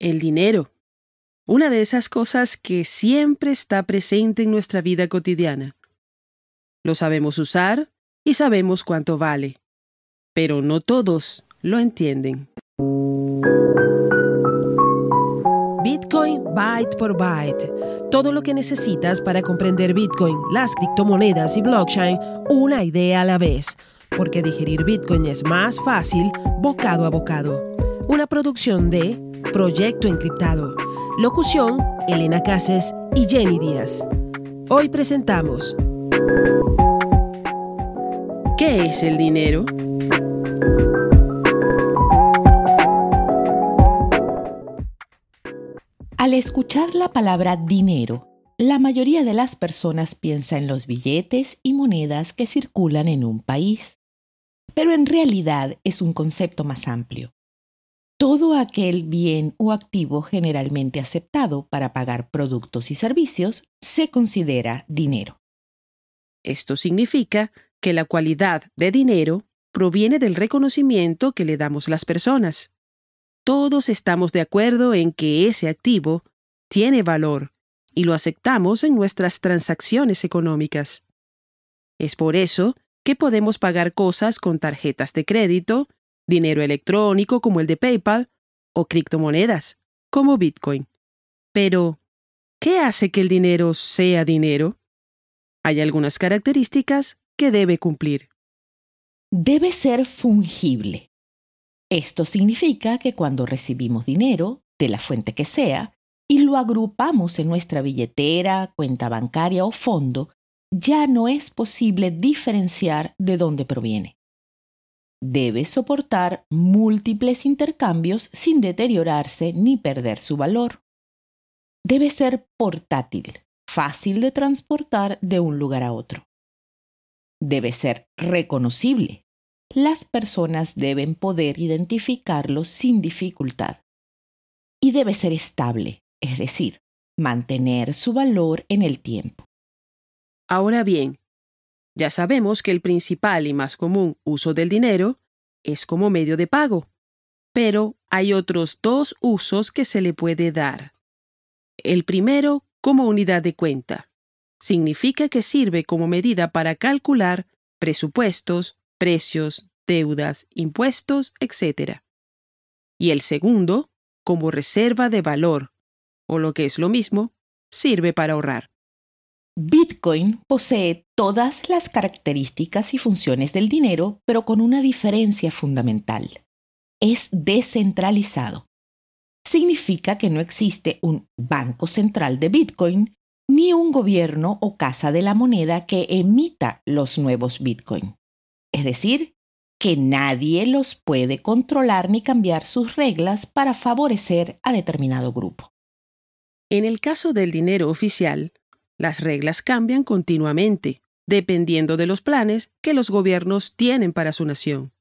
[0.00, 0.72] El dinero.
[1.46, 5.76] Una de esas cosas que siempre está presente en nuestra vida cotidiana.
[6.82, 7.90] Lo sabemos usar
[8.24, 9.58] y sabemos cuánto vale,
[10.32, 12.48] pero no todos lo entienden.
[15.84, 17.70] Bitcoin byte por byte.
[18.10, 23.36] Todo lo que necesitas para comprender Bitcoin, las criptomonedas y blockchain, una idea a la
[23.36, 23.76] vez.
[24.16, 26.32] Porque digerir Bitcoin es más fácil
[26.62, 27.62] bocado a bocado.
[28.08, 30.76] Una producción de Proyecto Encriptado.
[31.18, 34.04] Locución, Elena Cases y Jenny Díaz.
[34.68, 35.74] Hoy presentamos
[38.56, 39.64] ¿Qué es el dinero?
[46.16, 51.72] Al escuchar la palabra dinero, la mayoría de las personas piensa en los billetes y
[51.72, 53.98] monedas que circulan en un país.
[54.74, 57.32] Pero en realidad es un concepto más amplio.
[58.20, 65.40] Todo aquel bien o activo generalmente aceptado para pagar productos y servicios se considera dinero.
[66.44, 72.70] Esto significa que la cualidad de dinero proviene del reconocimiento que le damos las personas.
[73.42, 76.22] Todos estamos de acuerdo en que ese activo
[76.68, 77.54] tiene valor
[77.94, 81.04] y lo aceptamos en nuestras transacciones económicas.
[81.98, 85.88] Es por eso que podemos pagar cosas con tarjetas de crédito,
[86.30, 88.30] dinero electrónico como el de PayPal
[88.74, 89.78] o criptomonedas
[90.10, 90.88] como Bitcoin.
[91.52, 92.00] Pero,
[92.58, 94.78] ¿qué hace que el dinero sea dinero?
[95.62, 98.30] Hay algunas características que debe cumplir.
[99.30, 101.10] Debe ser fungible.
[101.90, 105.92] Esto significa que cuando recibimos dinero, de la fuente que sea,
[106.28, 110.30] y lo agrupamos en nuestra billetera, cuenta bancaria o fondo,
[110.70, 114.16] ya no es posible diferenciar de dónde proviene.
[115.22, 120.82] Debe soportar múltiples intercambios sin deteriorarse ni perder su valor.
[121.84, 126.24] Debe ser portátil, fácil de transportar de un lugar a otro.
[127.42, 129.24] Debe ser reconocible,
[129.72, 133.82] las personas deben poder identificarlo sin dificultad.
[134.82, 136.80] Y debe ser estable, es decir,
[137.18, 139.44] mantener su valor en el tiempo.
[140.48, 141.20] Ahora bien,
[142.00, 145.20] ya sabemos que el principal y más común uso del dinero
[145.62, 146.88] es como medio de pago,
[147.52, 150.94] pero hay otros dos usos que se le puede dar.
[151.76, 154.10] El primero como unidad de cuenta.
[154.58, 157.46] Significa que sirve como medida para calcular
[157.78, 162.00] presupuestos, precios, deudas, impuestos, etc.
[162.98, 163.90] Y el segundo,
[164.24, 165.74] como reserva de valor,
[166.26, 167.34] o lo que es lo mismo,
[167.70, 168.69] sirve para ahorrar.
[169.56, 176.30] Bitcoin posee todas las características y funciones del dinero, pero con una diferencia fundamental.
[177.00, 178.66] Es descentralizado.
[179.46, 183.14] Significa que no existe un banco central de Bitcoin
[183.48, 188.14] ni un gobierno o casa de la moneda que emita los nuevos Bitcoin
[188.72, 189.36] es decir,
[189.80, 195.72] que nadie los puede controlar ni cambiar sus reglas para favorecer a determinado grupo.
[196.70, 198.52] En el caso del dinero oficial,
[199.00, 204.92] las reglas cambian continuamente, dependiendo de los planes que los gobiernos tienen para su nación.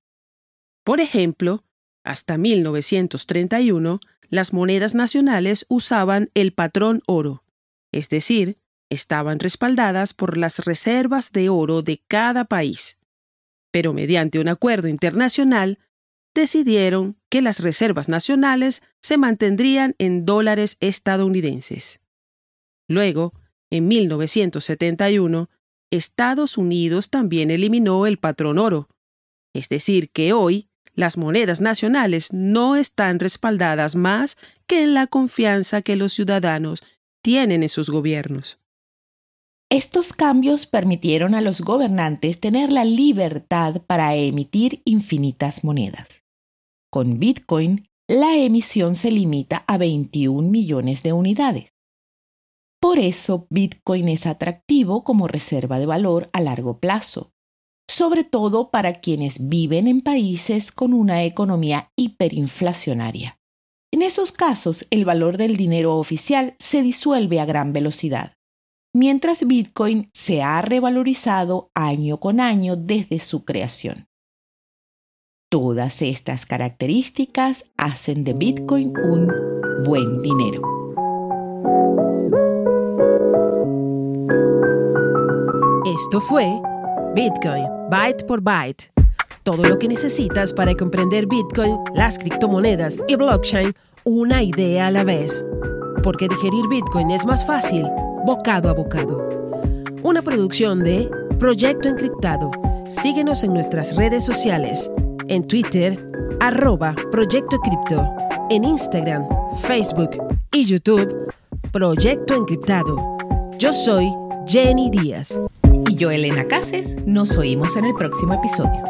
[0.83, 1.63] Por ejemplo,
[2.03, 3.99] hasta 1931,
[4.29, 7.43] las monedas nacionales usaban el patrón oro,
[7.91, 8.57] es decir,
[8.89, 12.99] estaban respaldadas por las reservas de oro de cada país
[13.71, 15.79] pero mediante un acuerdo internacional,
[16.33, 21.99] decidieron que las reservas nacionales se mantendrían en dólares estadounidenses.
[22.87, 23.33] Luego,
[23.71, 25.49] en 1971,
[25.91, 28.89] Estados Unidos también eliminó el patrón oro,
[29.53, 34.37] es decir, que hoy las monedas nacionales no están respaldadas más
[34.67, 36.81] que en la confianza que los ciudadanos
[37.23, 38.59] tienen en sus gobiernos.
[39.71, 46.23] Estos cambios permitieron a los gobernantes tener la libertad para emitir infinitas monedas.
[46.91, 51.71] Con Bitcoin, la emisión se limita a 21 millones de unidades.
[52.81, 57.31] Por eso Bitcoin es atractivo como reserva de valor a largo plazo,
[57.89, 63.37] sobre todo para quienes viven en países con una economía hiperinflacionaria.
[63.91, 68.33] En esos casos, el valor del dinero oficial se disuelve a gran velocidad
[68.93, 74.07] mientras Bitcoin se ha revalorizado año con año desde su creación.
[75.51, 79.31] Todas estas características hacen de Bitcoin un
[79.83, 80.78] buen dinero.
[85.99, 86.61] Esto fue
[87.13, 88.89] Bitcoin, byte por byte.
[89.43, 93.75] Todo lo que necesitas para comprender Bitcoin, las criptomonedas y blockchain
[94.05, 95.43] una idea a la vez,
[96.01, 97.85] porque digerir Bitcoin es más fácil
[98.25, 99.27] bocado a bocado.
[100.01, 102.49] Una producción de Proyecto Encriptado.
[102.89, 104.89] Síguenos en nuestras redes sociales,
[105.27, 106.01] en Twitter,
[106.39, 108.09] arroba Proyecto Cripto,
[108.49, 109.27] en Instagram,
[109.63, 110.11] Facebook
[110.53, 111.29] y YouTube,
[111.73, 113.17] Proyecto Encriptado.
[113.57, 114.09] Yo soy
[114.47, 115.41] Jenny Díaz.
[115.99, 118.88] Yo, Elena Cases, nos oímos en el próximo episodio.